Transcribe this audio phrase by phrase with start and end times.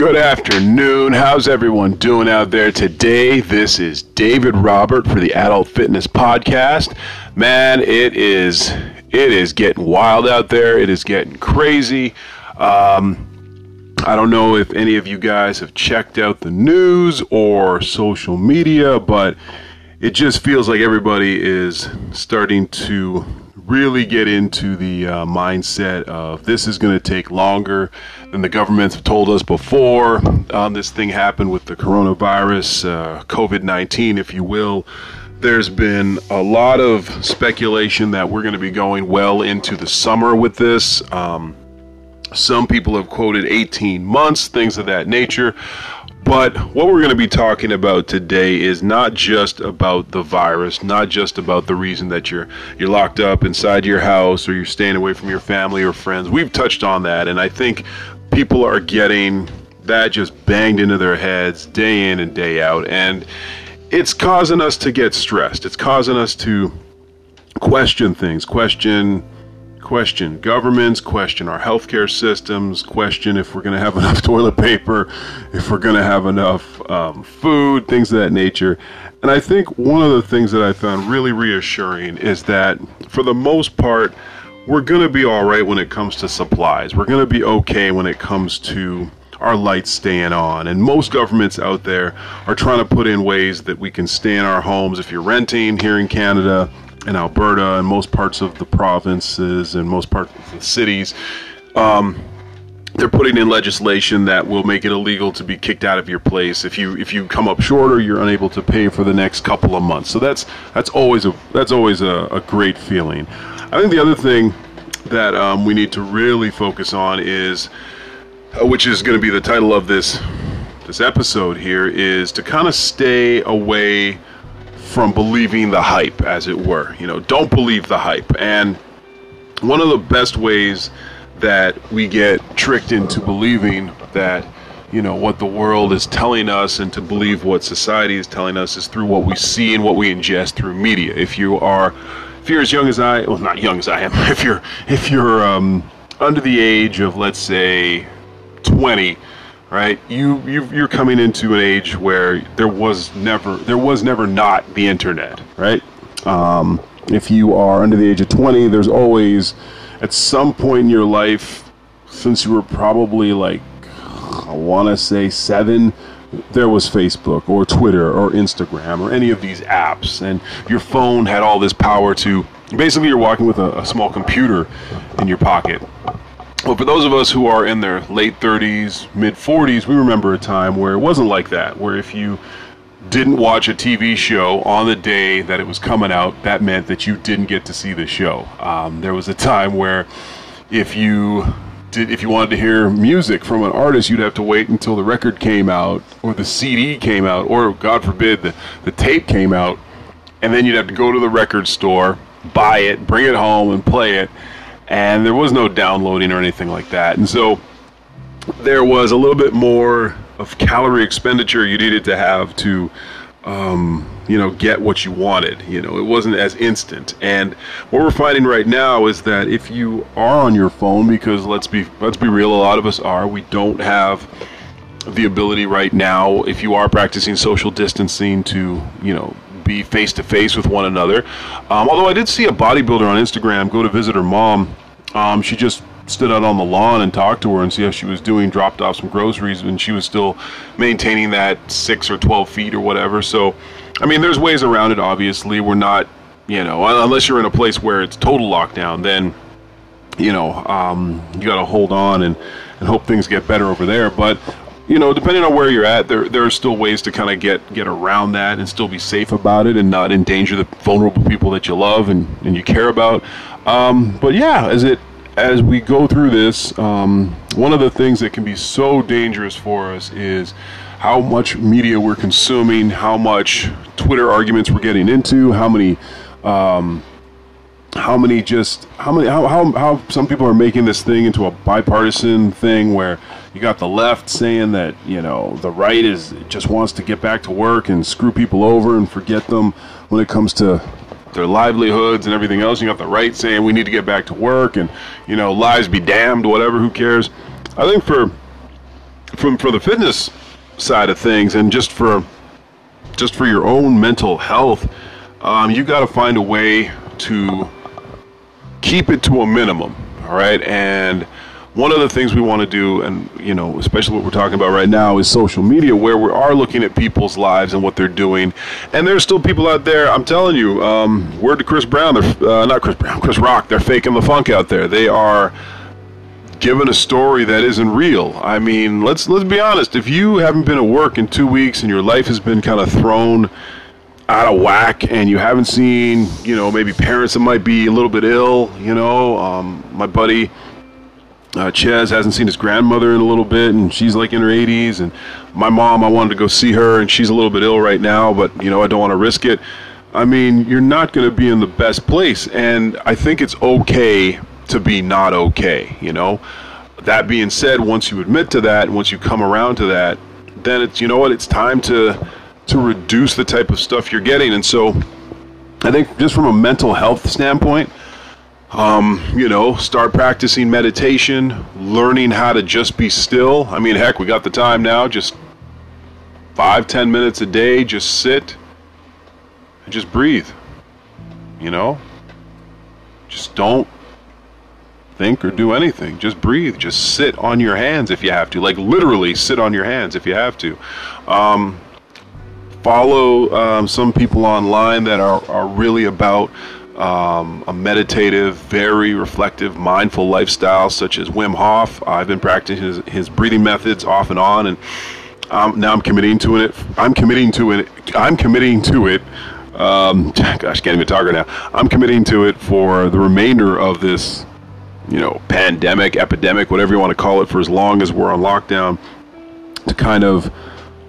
[0.00, 1.12] Good afternoon.
[1.12, 3.40] How's everyone doing out there today?
[3.42, 6.96] This is David Robert for the Adult Fitness Podcast.
[7.36, 8.70] Man, it is
[9.10, 10.78] it is getting wild out there.
[10.78, 12.14] It is getting crazy.
[12.56, 17.82] Um, I don't know if any of you guys have checked out the news or
[17.82, 19.36] social media, but
[20.00, 23.26] it just feels like everybody is starting to
[23.70, 27.88] really get into the uh, mindset of this is going to take longer
[28.32, 30.20] than the governments have told us before.
[30.52, 34.84] Um, this thing happened with the coronavirus, uh, COVID 19, if you will.
[35.38, 39.86] There's been a lot of speculation that we're going to be going well into the
[39.86, 41.00] summer with this.
[41.12, 41.54] Um,
[42.34, 45.54] some people have quoted 18 months, things of that nature.
[46.24, 50.82] But what we're going to be talking about today is not just about the virus,
[50.82, 52.48] not just about the reason that you're
[52.78, 56.28] you're locked up inside your house or you're staying away from your family or friends.
[56.28, 57.84] We've touched on that and I think
[58.30, 59.48] people are getting
[59.84, 63.26] that just banged into their heads day in and day out and
[63.90, 65.66] it's causing us to get stressed.
[65.66, 66.72] It's causing us to
[67.60, 69.24] question things, question
[69.80, 75.08] question governments, question our healthcare systems, question if we're going to have enough toilet paper,
[75.52, 78.78] if we're going to have enough um, food, things of that nature.
[79.22, 82.78] And I think one of the things that I found really reassuring is that
[83.08, 84.14] for the most part,
[84.66, 86.94] we're going to be all right when it comes to supplies.
[86.94, 90.66] We're going to be okay when it comes to our lights staying on.
[90.68, 92.14] And most governments out there
[92.46, 94.98] are trying to put in ways that we can stay in our homes.
[94.98, 96.70] If you're renting here in Canada,
[97.06, 101.14] in Alberta and most parts of the provinces and most parts of the cities,
[101.74, 102.22] um,
[102.94, 106.18] they're putting in legislation that will make it illegal to be kicked out of your
[106.18, 109.14] place if you if you come up short or you're unable to pay for the
[109.14, 110.10] next couple of months.
[110.10, 113.26] So that's that's always a that's always a, a great feeling.
[113.72, 114.52] I think the other thing
[115.06, 117.70] that um, we need to really focus on is,
[118.60, 120.20] uh, which is going to be the title of this
[120.86, 124.18] this episode here, is to kind of stay away
[124.90, 126.96] from believing the hype, as it were.
[126.96, 128.32] You know, don't believe the hype.
[128.40, 128.76] And
[129.60, 130.90] one of the best ways
[131.38, 134.44] that we get tricked into believing that
[134.92, 138.56] you know what the world is telling us and to believe what society is telling
[138.56, 141.94] us is through what we see and what we ingest through media if you are
[142.42, 145.10] if you're as young as i well not young as i am if you're if
[145.10, 148.04] you're um, under the age of let's say
[148.64, 149.16] 20
[149.70, 149.98] right?
[150.08, 154.74] You you you're coming into an age where there was never there was never not
[154.74, 155.82] the internet, right?
[156.26, 159.54] Um, if you are under the age of 20, there's always
[160.00, 161.70] at some point in your life,
[162.08, 163.62] since you were probably like
[164.46, 165.92] I want to say seven,
[166.52, 171.26] there was Facebook or Twitter or Instagram or any of these apps, and your phone
[171.26, 172.44] had all this power to.
[172.76, 174.68] Basically, you're walking with a, a small computer
[175.18, 175.82] in your pocket
[176.64, 180.34] well, for those of us who are in their late 30s, mid 40s, we remember
[180.34, 182.38] a time where it wasn't like that, where if you
[183.08, 186.86] didn't watch a TV show on the day that it was coming out, that meant
[186.88, 188.46] that you didn't get to see the show.
[188.58, 190.06] Um, there was a time where
[190.70, 191.46] if you
[191.90, 194.96] did, if you wanted to hear music from an artist, you'd have to wait until
[194.96, 198.54] the record came out, or the CD came out, or God forbid, the,
[198.84, 199.78] the tape came out,
[200.42, 202.18] and then you'd have to go to the record store,
[202.52, 204.30] buy it, bring it home, and play it
[204.90, 207.16] and there was no downloading or anything like that.
[207.16, 207.58] And so
[208.58, 212.90] there was a little bit more of calorie expenditure you needed to have to
[213.44, 217.54] um, you know get what you wanted you know it wasn't as instant and
[217.90, 221.66] what we're finding right now is that if you are on your phone because let's
[221.66, 224.28] be let's be real a lot of us are we don't have
[225.08, 229.34] the ability right now if you are practicing social distancing to you know
[229.70, 231.24] be face to face with one another.
[231.70, 234.74] Um, although I did see a bodybuilder on Instagram go to visit her mom.
[235.14, 237.90] Um, she just stood out on the lawn and talked to her and see how
[237.90, 240.36] she was doing, dropped off some groceries, and she was still
[240.76, 243.22] maintaining that six or 12 feet or whatever.
[243.22, 243.54] So,
[244.00, 245.60] I mean, there's ways around it, obviously.
[245.60, 246.08] We're not,
[246.46, 249.34] you know, unless you're in a place where it's total lockdown, then,
[250.18, 252.36] you know, um, you got to hold on and,
[252.80, 254.10] and hope things get better over there.
[254.10, 254.38] But
[254.90, 257.38] you know, depending on where you're at, there there are still ways to kind of
[257.38, 261.22] get get around that and still be safe about it and not endanger the vulnerable
[261.26, 263.22] people that you love and, and you care about.
[263.66, 264.98] Um, but yeah, as it
[265.36, 269.54] as we go through this, um, one of the things that can be so dangerous
[269.54, 270.54] for us is
[270.98, 275.96] how much media we're consuming, how much Twitter arguments we're getting into, how many
[276.42, 277.00] um,
[278.00, 281.46] how many just how many how, how how some people are making this thing into
[281.46, 283.18] a bipartisan thing where
[283.54, 287.20] you got the left saying that you know the right is just wants to get
[287.20, 289.72] back to work and screw people over and forget them
[290.08, 290.82] when it comes to
[291.32, 292.80] their livelihoods and everything else.
[292.80, 294.90] You got the right saying we need to get back to work and
[295.26, 296.78] you know lives be damned, whatever.
[296.78, 297.30] Who cares?
[297.76, 298.30] I think for
[299.36, 300.30] from for the fitness
[300.78, 302.24] side of things, and just for
[303.16, 304.90] just for your own mental health,
[305.40, 307.68] um, you got to find a way to
[308.80, 309.94] keep it to a minimum.
[310.24, 311.26] All right, and
[311.74, 314.54] one of the things we want to do, and you know, especially what we're talking
[314.54, 317.96] about right now, is social media, where we are looking at people's lives and what
[317.96, 318.52] they're doing.
[318.92, 320.08] And there's still people out there.
[320.08, 323.68] I'm telling you, um, word to Chris Brown, they're uh, not Chris Brown, Chris Rock.
[323.68, 324.88] They're faking the funk out there.
[324.88, 325.52] They are
[326.58, 328.38] giving a story that isn't real.
[328.42, 329.96] I mean, let's let's be honest.
[329.96, 332.80] If you haven't been at work in two weeks and your life has been kind
[332.80, 333.48] of thrown
[334.30, 337.90] out of whack and you haven't seen, you know, maybe parents that might be a
[337.90, 340.50] little bit ill, you know, um, my buddy
[341.56, 344.48] uh, Ches hasn't seen his grandmother in a little bit, and she's like in her
[344.48, 345.00] 80s.
[345.00, 345.10] And
[345.52, 348.00] my mom, I wanted to go see her, and she's a little bit ill right
[348.00, 349.58] now, but you know I don't want to risk it.
[350.14, 353.60] I mean, you're not going to be in the best place, and I think it's
[353.60, 354.38] okay
[354.68, 355.96] to be not okay.
[356.00, 356.40] You know.
[357.02, 360.18] That being said, once you admit to that, once you come around to that,
[360.58, 362.28] then it's you know what, it's time to
[362.70, 364.54] to reduce the type of stuff you're getting.
[364.54, 364.88] And so,
[365.82, 367.90] I think just from a mental health standpoint
[368.72, 373.66] um, you know, start practicing meditation, learning how to just be still.
[373.70, 375.08] I mean, heck, we got the time now.
[375.08, 375.34] Just
[376.54, 378.56] five, ten minutes a day, just sit
[379.84, 380.48] and just breathe.
[381.60, 381.98] You know,
[383.28, 383.88] just don't
[385.16, 386.18] think or do anything.
[386.18, 386.78] Just breathe.
[386.78, 388.60] Just sit on your hands if you have to.
[388.60, 390.78] Like literally sit on your hands if you have to.
[391.26, 391.80] Um,
[392.82, 396.50] follow um, some people online that are, are really about
[396.96, 402.02] um, a meditative, very reflective, mindful lifestyle, such as Wim Hof.
[402.06, 404.78] I've been practicing his, his breathing methods off and on, and
[405.50, 406.74] um, now I'm committing to it.
[406.98, 407.88] I'm committing to it.
[408.14, 409.22] I'm committing to it.
[409.74, 411.46] Um, gosh, can't even talk right now.
[411.72, 414.44] I'm committing to it for the remainder of this,
[415.08, 418.30] you know, pandemic, epidemic, whatever you want to call it, for as long as we're
[418.30, 418.98] on lockdown,
[419.86, 420.52] to kind of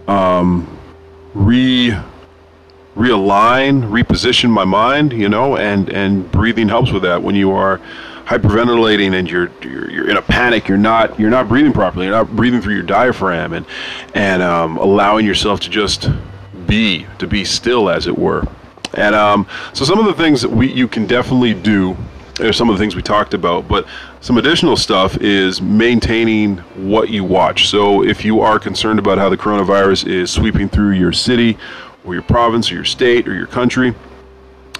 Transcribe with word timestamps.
um, 0.07 0.79
re 1.33 1.95
realign, 2.95 3.89
reposition 3.89 4.49
my 4.49 4.65
mind, 4.65 5.13
you 5.13 5.29
know, 5.29 5.57
and 5.57 5.89
and 5.89 6.29
breathing 6.31 6.69
helps 6.69 6.91
with 6.91 7.03
that. 7.03 7.21
When 7.23 7.35
you 7.35 7.51
are 7.51 7.79
hyperventilating 8.25 9.13
and 9.13 9.29
you're, 9.29 9.51
you're 9.61 9.89
you're 9.89 10.09
in 10.09 10.17
a 10.17 10.21
panic, 10.21 10.67
you're 10.67 10.77
not 10.77 11.19
you're 11.19 11.29
not 11.29 11.47
breathing 11.47 11.73
properly. 11.73 12.05
You're 12.05 12.15
not 12.15 12.35
breathing 12.35 12.61
through 12.61 12.75
your 12.75 12.83
diaphragm 12.83 13.53
and 13.53 13.65
and 14.13 14.41
um, 14.41 14.77
allowing 14.77 15.25
yourself 15.25 15.59
to 15.61 15.69
just 15.69 16.09
be 16.67 17.05
to 17.19 17.27
be 17.27 17.45
still, 17.45 17.89
as 17.89 18.07
it 18.07 18.17
were. 18.17 18.45
And 18.93 19.15
um, 19.15 19.47
so 19.73 19.85
some 19.85 19.99
of 19.99 20.05
the 20.05 20.13
things 20.13 20.41
that 20.41 20.49
we 20.49 20.71
you 20.71 20.87
can 20.87 21.07
definitely 21.07 21.53
do 21.53 21.95
are 22.49 22.53
some 22.53 22.69
of 22.69 22.77
the 22.77 22.81
things 22.81 22.95
we 22.95 23.01
talked 23.01 23.33
about, 23.33 23.67
but 23.67 23.87
some 24.19 24.37
additional 24.37 24.75
stuff 24.75 25.17
is 25.17 25.61
maintaining 25.61 26.57
what 26.75 27.09
you 27.09 27.23
watch. 27.23 27.67
So 27.67 28.03
if 28.03 28.25
you 28.25 28.41
are 28.41 28.59
concerned 28.59 28.99
about 28.99 29.17
how 29.17 29.29
the 29.29 29.37
coronavirus 29.37 30.07
is 30.07 30.31
sweeping 30.31 30.69
through 30.69 30.91
your 30.91 31.13
city 31.13 31.57
or 32.03 32.13
your 32.13 32.23
province 32.23 32.71
or 32.71 32.75
your 32.75 32.85
state 32.85 33.27
or 33.27 33.33
your 33.33 33.47
country, 33.47 33.93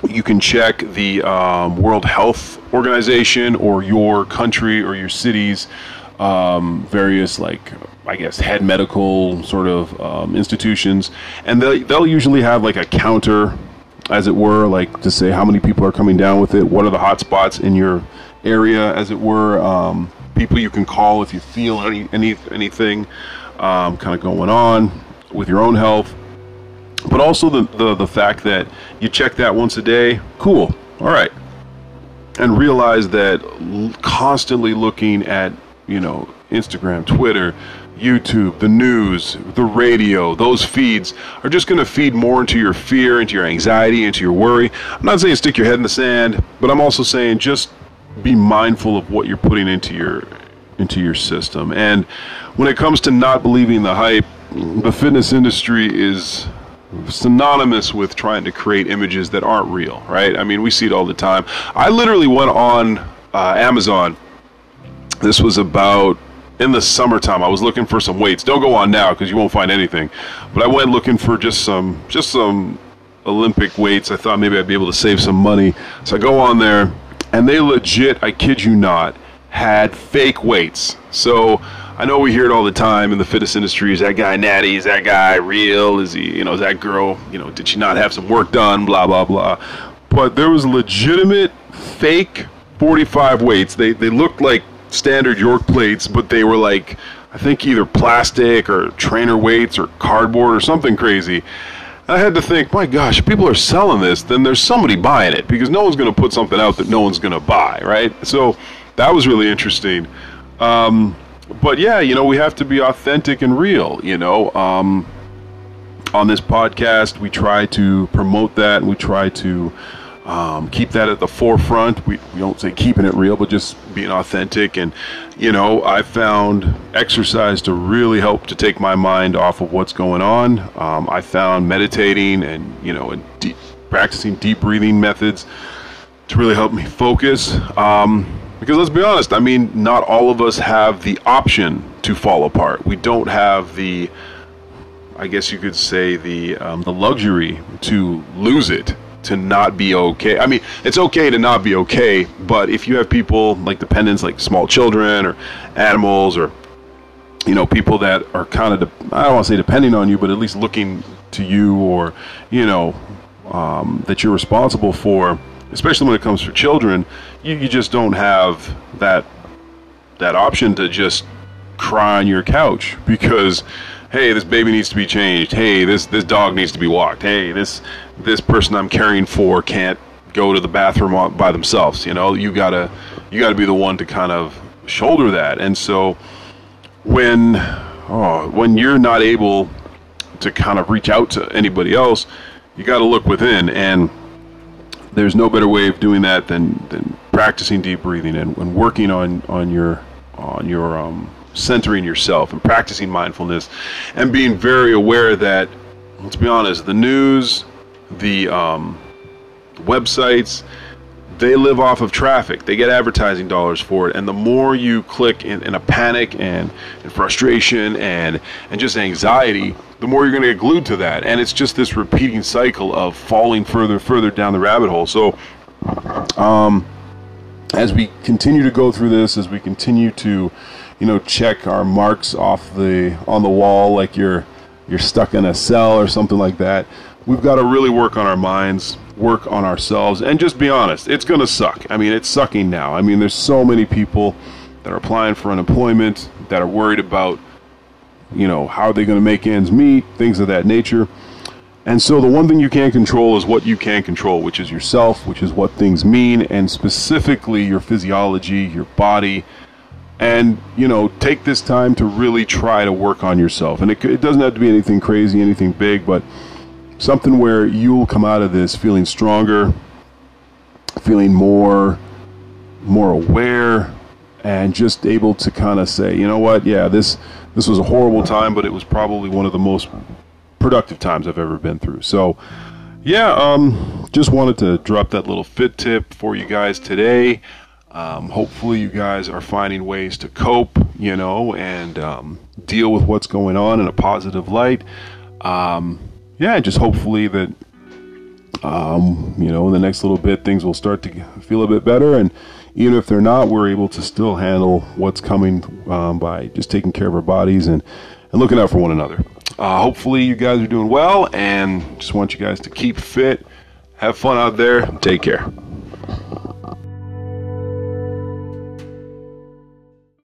you 0.10 0.24
can 0.24 0.40
check 0.40 0.80
the 0.80 1.22
um, 1.22 1.78
World 1.78 2.06
Health 2.06 2.60
Organization 2.74 3.56
or 3.56 3.84
your 3.84 4.26
country 4.26 4.82
or 4.82 4.96
your 4.96 5.10
city's 5.10 5.68
um, 6.20 6.86
various 6.90 7.40
like 7.40 7.72
I 8.06 8.16
guess 8.16 8.40
head 8.40 8.64
medical 8.64 9.44
sort 9.44 9.68
of 9.68 10.00
um, 10.02 10.36
institutions, 10.36 11.12
and 11.46 11.62
they 11.62 11.80
they'll 11.80 12.08
usually 12.08 12.42
have 12.42 12.64
like 12.64 12.76
a 12.76 12.86
counter, 12.86 13.58
as 14.12 14.28
it 14.28 14.36
were, 14.36 14.68
like 14.68 15.02
to 15.02 15.10
say 15.10 15.32
how 15.32 15.46
many 15.46 15.60
people 15.60 15.86
are 15.86 15.92
coming 15.92 16.18
down 16.18 16.40
with 16.40 16.54
it, 16.54 16.64
what 16.64 16.86
are 16.86 16.92
the 16.92 17.00
hot 17.00 17.20
spots 17.20 17.60
in 17.60 17.76
your 17.76 18.04
area, 18.44 18.94
as 18.96 19.10
it 19.12 19.20
were, 19.20 19.60
um, 19.60 20.12
people 20.36 20.60
you 20.60 20.70
can 20.70 20.86
call 20.86 21.24
if 21.24 21.34
you 21.34 21.40
feel 21.40 21.80
any 21.82 22.08
any 22.12 22.36
anything 22.52 23.08
um, 23.60 23.98
kind 23.98 24.16
of 24.16 24.22
going 24.22 24.50
on 24.50 24.92
with 25.32 25.48
your 25.48 25.60
own 25.60 25.76
health 25.76 26.14
but 27.10 27.20
also 27.20 27.50
the, 27.50 27.64
the, 27.78 27.96
the 27.96 28.08
fact 28.08 28.44
that 28.44 28.68
you 29.00 29.10
check 29.10 29.36
that 29.36 29.56
once 29.56 29.78
a 29.78 29.82
day, 29.82 30.20
cool, 30.38 30.74
all 31.00 31.08
right. 31.08 31.32
And 32.40 32.58
realize 32.58 33.10
that 33.10 33.42
constantly 34.02 34.74
looking 34.74 35.26
at, 35.26 35.52
you 35.88 36.00
know, 36.00 36.30
Instagram, 36.52 37.06
Twitter, 37.06 37.56
YouTube, 38.02 38.60
the 38.60 38.68
news, 38.68 39.38
the 39.56 39.64
radio, 39.64 40.34
those 40.34 40.66
feeds 40.66 41.14
are 41.44 41.50
just 41.50 41.68
going 41.68 41.78
to 41.78 41.86
feed 41.86 42.14
more 42.14 42.42
into 42.42 42.58
your 42.58 42.74
fear, 42.74 43.22
into 43.22 43.36
your 43.36 43.46
anxiety, 43.46 44.06
into 44.06 44.22
your 44.22 44.34
worry. 44.34 44.72
I'm 44.92 45.06
not 45.06 45.20
saying 45.20 45.36
stick 45.36 45.58
your 45.58 45.66
head 45.66 45.76
in 45.76 45.84
the 45.84 45.90
sand, 45.90 46.44
but 46.60 46.72
I'm 46.72 46.82
also 46.82 47.04
saying 47.04 47.40
just 47.40 47.70
be 48.24 48.36
mindful 48.36 48.98
of 48.98 49.12
what 49.12 49.28
you're 49.28 49.38
putting 49.38 49.68
into 49.68 49.94
your 49.94 50.24
into 50.78 51.00
your 51.00 51.14
system. 51.14 51.72
And 51.72 52.06
when 52.56 52.68
it 52.68 52.76
comes 52.76 53.00
to 53.02 53.12
not 53.12 53.44
believing 53.44 53.84
the 53.84 53.94
hype, 53.94 54.26
the 54.52 54.92
fitness 54.92 55.32
industry 55.32 55.88
is 55.88 56.48
synonymous 57.08 57.94
with 57.94 58.16
trying 58.16 58.44
to 58.44 58.52
create 58.52 58.88
images 58.88 59.30
that 59.30 59.44
aren't 59.44 59.68
real, 59.70 60.02
right? 60.10 60.36
I 60.36 60.44
mean, 60.44 60.62
we 60.62 60.72
see 60.72 60.88
it 60.88 60.92
all 60.92 61.06
the 61.06 61.14
time. 61.14 61.46
I 61.76 61.90
literally 61.90 62.28
went 62.28 62.50
on 62.50 62.98
uh, 63.34 63.54
Amazon. 63.56 64.18
This 65.22 65.40
was 65.40 65.58
about 65.58 66.18
in 66.62 66.72
the 66.72 66.82
summertime. 66.82 67.44
I 67.44 67.48
was 67.48 67.62
looking 67.62 67.86
for 67.86 68.00
some 68.00 68.20
weights. 68.20 68.44
Don't 68.44 68.62
go 68.62 68.74
on 68.76 68.92
now 68.92 69.12
because 69.12 69.30
you 69.30 69.36
won't 69.36 69.52
find 69.52 69.72
anything. 69.72 70.10
But 70.54 70.64
I 70.64 70.68
went 70.68 70.90
looking 70.90 71.18
for 71.18 71.38
just 71.38 71.64
some 71.64 72.02
just 72.08 72.30
some 72.30 72.78
Olympic 73.26 73.78
weights. 73.78 74.12
I 74.12 74.18
thought 74.18 74.40
maybe 74.40 74.58
I'd 74.58 74.68
be 74.68 74.74
able 74.74 74.88
to 74.88 74.94
save 74.94 75.20
some 75.22 75.36
money. 75.36 75.74
So 76.04 76.16
I 76.16 76.20
go 76.20 76.40
on 76.40 76.60
there, 76.60 76.92
and 77.34 77.48
they 77.48 77.60
legit, 77.60 78.24
I 78.24 78.32
kid 78.32 78.64
you 78.64 78.76
not, 78.76 79.16
had 79.50 79.96
fake 79.96 80.44
weights. 80.44 80.98
So 81.10 81.60
I 81.98 82.06
know 82.06 82.20
we 82.20 82.32
hear 82.32 82.46
it 82.46 82.52
all 82.52 82.64
the 82.64 82.72
time 82.72 83.12
in 83.12 83.18
the 83.18 83.26
fitness 83.26 83.56
industry. 83.56 83.94
Is 83.94 84.00
that 84.00 84.16
guy 84.16 84.38
natty? 84.38 84.76
Is 84.76 84.86
that 84.86 85.04
guy 85.04 85.36
real? 85.36 86.00
Is 86.00 86.14
he, 86.14 86.38
you 86.38 86.44
know, 86.44 86.54
is 86.54 86.60
that 86.62 86.80
girl, 86.80 87.20
you 87.32 87.38
know, 87.38 87.52
did 87.52 87.68
she 87.68 87.78
not 87.78 87.98
have 87.98 88.14
some 88.14 88.30
work 88.30 88.52
done? 88.52 88.86
Blah, 88.86 89.08
blah, 89.08 89.26
blah. 89.26 89.64
But 90.10 90.36
there 90.36 90.50
was 90.50 90.66
legitimate 90.66 91.52
fake 91.72 92.46
45 92.80 93.42
weights. 93.42 93.76
They, 93.76 93.94
they 93.94 94.10
looked 94.10 94.42
like 94.42 94.64
standard 94.92 95.40
York 95.40 95.66
plates, 95.66 96.08
but 96.08 96.30
they 96.30 96.44
were 96.44 96.58
like, 96.58 96.98
I 97.34 97.38
think 97.38 97.66
either 97.66 97.86
plastic 97.86 98.70
or 98.70 98.90
trainer 98.92 99.38
weights 99.38 99.80
or 99.80 99.88
cardboard 100.00 100.56
or 100.56 100.60
something 100.60 100.96
crazy. 100.96 101.44
I 102.08 102.18
had 102.18 102.34
to 102.36 102.42
think, 102.42 102.74
my 102.74 102.86
gosh, 102.86 103.20
if 103.20 103.26
people 103.26 103.48
are 103.48 103.56
selling 103.56 104.02
this, 104.02 104.22
then 104.22 104.44
there's 104.44 104.60
somebody 104.60 104.98
buying 104.98 105.34
it 105.34 105.48
because 105.48 105.70
no 105.70 105.84
one's 105.84 105.96
going 105.96 106.14
to 106.14 106.22
put 106.22 106.34
something 106.34 106.60
out 106.60 106.76
that 106.78 106.90
no 106.90 107.00
one's 107.00 107.20
going 107.20 107.32
to 107.32 107.40
buy, 107.40 107.80
right? 107.84 108.14
So 108.28 108.58
that 108.98 109.14
was 109.14 109.28
really 109.28 109.48
interesting. 109.48 110.08
Um, 110.60 111.16
but 111.62 111.80
yeah, 111.80 112.02
you 112.02 112.16
know, 112.16 112.26
we 112.26 112.38
have 112.38 112.56
to 112.56 112.66
be 112.66 112.80
authentic 112.80 113.42
and 113.42 113.58
real. 113.58 114.02
You 114.04 114.18
know, 114.18 114.52
um, 114.52 115.08
on 116.14 116.28
this 116.28 116.42
podcast, 116.42 117.18
we 117.18 117.30
try 117.30 117.66
to 117.68 118.08
promote 118.08 118.56
that, 118.56 118.82
and 118.82 118.90
we 118.90 118.96
try 118.96 119.30
to 119.30 119.72
um, 120.26 120.70
keep 120.70 120.92
that 120.92 121.10
at 121.10 121.20
the 121.20 121.28
forefront. 121.28 122.06
We, 122.06 122.20
we 122.34 122.40
don't 122.40 122.60
say 122.60 122.72
keeping 122.72 123.06
it 123.06 123.14
real, 123.14 123.36
but 123.36 123.50
just 123.50 123.76
being 123.96 124.12
authentic. 124.12 124.78
And 124.78 124.94
you 125.38 125.52
know, 125.52 125.84
I 125.84 126.04
found 126.04 126.76
exercise 126.94 127.62
to 127.64 127.74
really 127.74 128.20
help 128.20 128.48
to 128.48 128.56
take 128.56 128.80
my 128.80 128.96
mind 128.96 129.36
off 129.36 129.62
of 129.62 129.74
what's 129.74 129.94
going 129.94 130.22
on. 130.22 130.60
Um, 130.76 131.10
I 131.10 131.22
found 131.22 131.68
meditating 131.68 132.44
and 132.44 132.76
you 132.84 132.94
know, 132.94 133.12
and 133.12 133.24
deep, 133.40 133.58
practicing 133.90 134.36
deep 134.36 134.60
breathing 134.60 135.00
methods 135.00 135.46
to 136.28 136.38
really 136.38 136.56
help 136.56 136.72
me 136.72 136.86
focus. 136.86 137.56
Um, 137.78 138.40
because 138.60 138.78
let's 138.78 138.92
be 138.92 139.04
honest, 139.04 139.34
I 139.34 139.40
mean, 139.40 139.72
not 139.74 140.04
all 140.04 140.30
of 140.30 140.40
us 140.40 140.60
have 140.60 141.04
the 141.04 141.20
option 141.26 141.84
to 142.04 142.14
fall 142.14 142.46
apart. 142.46 142.86
We 142.86 142.96
don't 142.96 143.28
have 143.28 143.76
the, 143.76 144.08
I 145.18 145.26
guess 145.26 145.52
you 145.52 145.58
could 145.58 145.76
say, 145.76 146.16
the 146.16 146.58
um, 146.58 146.84
the 146.84 146.94
luxury 146.94 147.60
to 147.82 148.24
lose 148.36 148.70
it, 148.70 148.96
to 149.24 149.38
not 149.38 149.78
be 149.78 149.94
okay. 149.94 150.40
I 150.40 150.46
mean, 150.46 150.62
it's 150.84 150.98
okay 150.98 151.30
to 151.30 151.38
not 151.38 151.64
be 151.64 151.76
okay, 151.76 152.26
but 152.48 152.70
if 152.70 152.88
you 152.88 152.98
have 152.98 153.10
people 153.10 153.56
like 153.58 153.80
dependents, 153.80 154.24
like 154.24 154.40
small 154.40 154.68
children 154.68 155.26
or 155.26 155.36
animals, 155.76 156.38
or 156.38 156.52
you 157.46 157.56
know, 157.56 157.66
people 157.66 157.98
that 158.00 158.24
are 158.36 158.46
kind 158.46 158.74
of, 158.74 158.80
de- 158.80 159.16
I 159.16 159.24
don't 159.24 159.36
want 159.36 159.46
to 159.46 159.54
say 159.54 159.58
depending 159.58 159.94
on 159.94 160.10
you, 160.10 160.18
but 160.18 160.30
at 160.30 160.38
least 160.38 160.56
looking 160.56 161.04
to 161.32 161.44
you, 161.44 161.76
or 161.76 162.14
you 162.50 162.66
know, 162.66 162.96
um, 163.52 164.04
that 164.08 164.24
you're 164.24 164.34
responsible 164.34 164.94
for, 164.94 165.40
especially 165.72 166.08
when 166.08 166.16
it 166.16 166.22
comes 166.22 166.44
to 166.44 166.52
children, 166.52 167.06
you, 167.44 167.56
you 167.56 167.68
just 167.68 167.92
don't 167.92 168.14
have 168.14 168.76
that 169.00 169.26
that 170.20 170.36
option 170.36 170.76
to 170.76 170.88
just 170.88 171.26
cry 171.78 172.20
on 172.20 172.28
your 172.28 172.44
couch 172.44 172.96
because 173.08 173.64
hey 174.12 174.34
this 174.34 174.44
baby 174.44 174.72
needs 174.72 174.90
to 174.90 174.96
be 174.96 175.06
changed. 175.06 175.52
Hey 175.52 175.86
this 175.86 176.06
this 176.06 176.24
dog 176.24 176.56
needs 176.56 176.72
to 176.74 176.80
be 176.80 176.88
walked. 176.88 177.22
Hey 177.24 177.52
this 177.52 177.82
this 178.20 178.40
person 178.40 178.76
i'm 178.76 178.90
caring 178.90 179.26
for 179.26 179.62
can't 179.62 179.98
go 180.34 180.54
to 180.54 180.60
the 180.60 180.68
bathroom 180.68 181.36
by 181.36 181.52
themselves 181.52 182.06
you 182.06 182.14
know? 182.14 182.34
You 182.34 182.52
gotta 182.52 182.92
you 183.32 183.40
gotta 183.40 183.56
be 183.56 183.66
the 183.66 183.74
one 183.74 183.98
to 183.98 184.06
kind 184.06 184.32
of 184.32 184.60
shoulder 184.86 185.32
that. 185.32 185.60
And 185.60 185.78
so 185.78 186.14
when 187.04 187.56
oh, 188.10 188.50
when 188.54 188.78
you're 188.78 189.00
not 189.00 189.22
able 189.22 189.70
to 190.42 190.52
kind 190.52 190.78
of 190.80 190.90
reach 190.90 191.10
out 191.10 191.30
to 191.32 191.52
anybody 191.54 191.94
else 191.94 192.28
you 192.76 192.84
got 192.84 193.00
to 193.00 193.06
look 193.06 193.26
within. 193.26 193.70
And 193.70 194.10
there's 195.14 195.36
no 195.36 195.50
better 195.50 195.68
way 195.68 195.88
of 195.88 196.00
doing 196.00 196.22
that 196.24 196.48
than, 196.48 196.84
than 196.90 197.18
practicing 197.32 197.82
deep 197.82 198.02
breathing 198.02 198.36
and, 198.36 198.58
and 198.58 198.76
working 198.76 199.12
on 199.12 199.42
on 199.48 199.72
your 199.72 200.04
on 200.36 200.68
your 200.68 200.98
um, 200.98 201.30
centering 201.54 202.04
yourself 202.04 202.54
and 202.54 202.64
practicing 202.64 203.10
mindfulness 203.10 203.70
and 204.16 204.32
being 204.32 204.58
very 204.58 204.94
aware 204.94 205.36
that, 205.36 205.70
let's 206.22 206.36
be 206.36 206.48
honest, 206.48 206.86
the 206.86 206.94
news, 206.94 207.66
the 208.20 208.48
um, 208.50 208.98
websites, 209.78 210.64
they 211.42 211.56
live 211.56 211.80
off 211.80 212.02
of 212.02 212.12
traffic. 212.12 212.66
They 212.66 212.76
get 212.76 212.90
advertising 212.90 213.48
dollars 213.48 213.82
for 213.82 214.10
it. 214.10 214.16
And 214.16 214.28
the 214.28 214.34
more 214.34 214.76
you 214.76 215.02
click 215.04 215.44
in, 215.44 215.64
in 215.64 215.74
a 215.74 215.80
panic 215.80 216.40
and, 216.40 216.72
and 217.04 217.12
frustration 217.12 217.96
and, 217.98 218.40
and 218.70 218.80
just 218.80 218.96
anxiety, 218.96 219.76
the 220.00 220.08
more 220.08 220.24
you're 220.24 220.32
going 220.32 220.44
to 220.44 220.54
get 220.54 220.60
glued 220.60 220.86
to 220.86 220.98
that. 220.98 221.24
And 221.24 221.40
it's 221.40 221.52
just 221.52 221.76
this 221.76 221.96
repeating 221.96 222.44
cycle 222.44 222.94
of 222.94 223.18
falling 223.18 223.66
further 223.66 223.94
and 223.94 224.02
further 224.02 224.30
down 224.30 224.54
the 224.54 224.60
rabbit 224.60 224.90
hole. 224.90 225.08
So, 225.08 225.38
um, 226.38 226.86
as 227.74 227.92
we 227.92 228.12
continue 228.24 228.64
to 228.64 228.72
go 228.72 228.92
through 228.92 229.10
this, 229.10 229.38
as 229.38 229.50
we 229.50 229.60
continue 229.60 230.12
to, 230.12 230.52
you 231.02 231.08
know, 231.08 231.18
check 231.18 231.66
our 231.66 231.84
marks 231.84 232.36
off 232.36 232.76
the 232.76 233.18
on 233.28 233.42
the 233.42 233.50
wall, 233.50 233.96
like 233.96 234.16
you're 234.16 234.46
you're 234.88 235.00
stuck 235.00 235.34
in 235.34 235.46
a 235.46 235.54
cell 235.54 235.94
or 235.94 236.08
something 236.08 236.38
like 236.38 236.60
that, 236.60 236.86
we've 237.26 237.42
got 237.42 237.56
to 237.56 237.64
really 237.64 237.90
work 237.90 238.18
on 238.18 238.28
our 238.28 238.38
minds, 238.38 238.98
work 239.18 239.52
on 239.52 239.66
ourselves, 239.66 240.22
and 240.22 240.40
just 240.40 240.60
be 240.60 240.70
honest. 240.70 241.08
It's 241.08 241.26
going 241.26 241.40
to 241.40 241.48
suck. 241.48 241.88
I 241.90 241.98
mean, 241.98 242.14
it's 242.14 242.30
sucking 242.30 242.70
now. 242.70 242.94
I 242.94 243.02
mean, 243.02 243.18
there's 243.20 243.34
so 243.34 243.66
many 243.66 243.84
people 243.84 244.36
that 244.84 244.94
are 244.94 244.98
applying 244.98 245.34
for 245.34 245.52
unemployment 245.52 246.30
that 246.50 246.62
are 246.62 246.68
worried 246.68 247.00
about, 247.00 247.40
you 248.32 248.48
know, 248.48 248.68
how 248.68 248.84
are 248.90 248.94
they 248.94 249.06
going 249.06 249.18
to 249.18 249.24
make 249.24 249.48
ends 249.48 249.72
meet, 249.72 250.06
things 250.18 250.40
of 250.40 250.48
that 250.50 250.68
nature. 250.68 251.08
And 251.88 252.00
so 252.00 252.22
the 252.22 252.28
one 252.28 252.48
thing 252.48 252.60
you 252.60 252.70
can't 252.70 252.94
control 252.94 253.38
is 253.38 253.46
what 253.48 253.66
you 253.66 253.76
can 253.76 254.04
control, 254.04 254.44
which 254.44 254.60
is 254.60 254.70
yourself, 254.70 255.26
which 255.26 255.42
is 255.42 255.52
what 255.52 255.72
things 255.72 256.06
mean, 256.06 256.44
and 256.44 256.70
specifically 256.70 257.64
your 257.64 257.80
physiology, 257.80 258.66
your 258.66 258.86
body. 258.86 259.44
And, 260.22 260.58
you 260.78 260.88
know, 260.88 261.10
take 261.20 261.44
this 261.44 261.60
time 261.60 261.96
to 261.96 262.06
really 262.06 262.46
try 262.46 262.86
to 262.86 262.94
work 262.94 263.24
on 263.24 263.38
yourself. 263.38 263.82
And 263.82 263.92
it, 263.92 264.06
it 264.06 264.22
doesn't 264.22 264.42
have 264.42 264.54
to 264.54 264.60
be 264.60 264.70
anything 264.70 265.00
crazy, 265.00 265.42
anything 265.42 265.74
big, 265.74 266.06
but 266.06 266.24
something 267.00 267.40
where 267.40 267.66
you'll 267.66 268.06
come 268.06 268.24
out 268.24 268.42
of 268.42 268.54
this 268.54 268.76
feeling 268.76 269.04
stronger, 269.04 269.74
feeling 271.02 271.34
more 271.34 272.00
more 272.84 273.12
aware 273.12 273.94
and 274.44 274.74
just 274.74 275.06
able 275.06 275.36
to 275.36 275.52
kind 275.52 275.80
of 275.80 275.88
say, 275.88 276.16
you 276.16 276.28
know 276.28 276.40
what, 276.40 276.66
yeah, 276.66 276.88
this 276.88 277.18
this 277.56 277.68
was 277.68 277.80
a 277.80 277.84
horrible 277.84 278.24
time, 278.24 278.54
but 278.54 278.66
it 278.66 278.72
was 278.72 278.84
probably 278.84 279.30
one 279.30 279.46
of 279.46 279.52
the 279.52 279.60
most 279.60 279.90
productive 280.60 281.00
times 281.00 281.28
I've 281.28 281.38
ever 281.38 281.58
been 281.58 281.80
through. 281.80 282.02
So, 282.02 282.38
yeah, 283.04 283.34
um, 283.34 284.08
just 284.12 284.32
wanted 284.32 284.58
to 284.60 284.78
drop 284.80 285.10
that 285.10 285.28
little 285.28 285.44
fit 285.44 285.78
tip 285.78 286.14
for 286.14 286.36
you 286.36 286.46
guys 286.46 286.80
today. 286.80 287.42
Um, 287.94 288.30
hopefully, 288.30 288.80
you 288.80 288.88
guys 288.88 289.28
are 289.28 289.42
finding 289.42 289.86
ways 289.86 290.18
to 290.20 290.30
cope, 290.30 290.80
you 290.98 291.16
know, 291.18 291.56
and 291.56 292.00
um, 292.00 292.40
deal 292.66 292.92
with 292.94 293.04
what's 293.04 293.28
going 293.28 293.58
on 293.58 293.82
in 293.82 293.88
a 293.88 293.92
positive 293.92 294.48
light. 294.48 294.84
Um, 295.42 296.00
yeah, 296.40 296.60
just 296.62 296.78
hopefully 296.78 297.28
that, 297.28 297.54
um, 298.64 299.36
you 299.38 299.52
know, 299.52 299.68
in 299.68 299.74
the 299.74 299.80
next 299.80 300.04
little 300.04 300.18
bit, 300.18 300.46
things 300.46 300.64
will 300.64 300.74
start 300.74 301.02
to 301.04 301.24
feel 301.42 301.64
a 301.64 301.68
bit 301.68 301.84
better. 301.84 302.18
And 302.18 302.32
even 302.76 302.94
if 302.94 303.08
they're 303.08 303.20
not, 303.20 303.50
we're 303.50 303.70
able 303.70 303.90
to 303.90 304.02
still 304.02 304.38
handle 304.38 304.80
what's 304.96 305.20
coming 305.20 305.64
um, 305.92 306.18
by 306.18 306.48
just 306.48 306.72
taking 306.72 306.94
care 306.94 307.08
of 307.08 307.16
our 307.16 307.22
bodies 307.22 307.68
and, 307.68 307.84
and 308.32 308.40
looking 308.40 308.58
out 308.58 308.70
for 308.70 308.78
one 308.78 308.92
another. 308.92 309.22
Uh, 309.60 309.82
hopefully, 309.82 310.24
you 310.24 310.36
guys 310.36 310.62
are 310.62 310.68
doing 310.68 310.88
well, 310.88 311.28
and 311.34 312.00
just 312.00 312.14
want 312.14 312.34
you 312.34 312.40
guys 312.40 312.62
to 312.62 312.70
keep 312.70 312.98
fit, 312.98 313.46
have 313.98 314.18
fun 314.18 314.38
out 314.38 314.56
there, 314.56 314.86
take 315.02 315.22
care. 315.22 315.52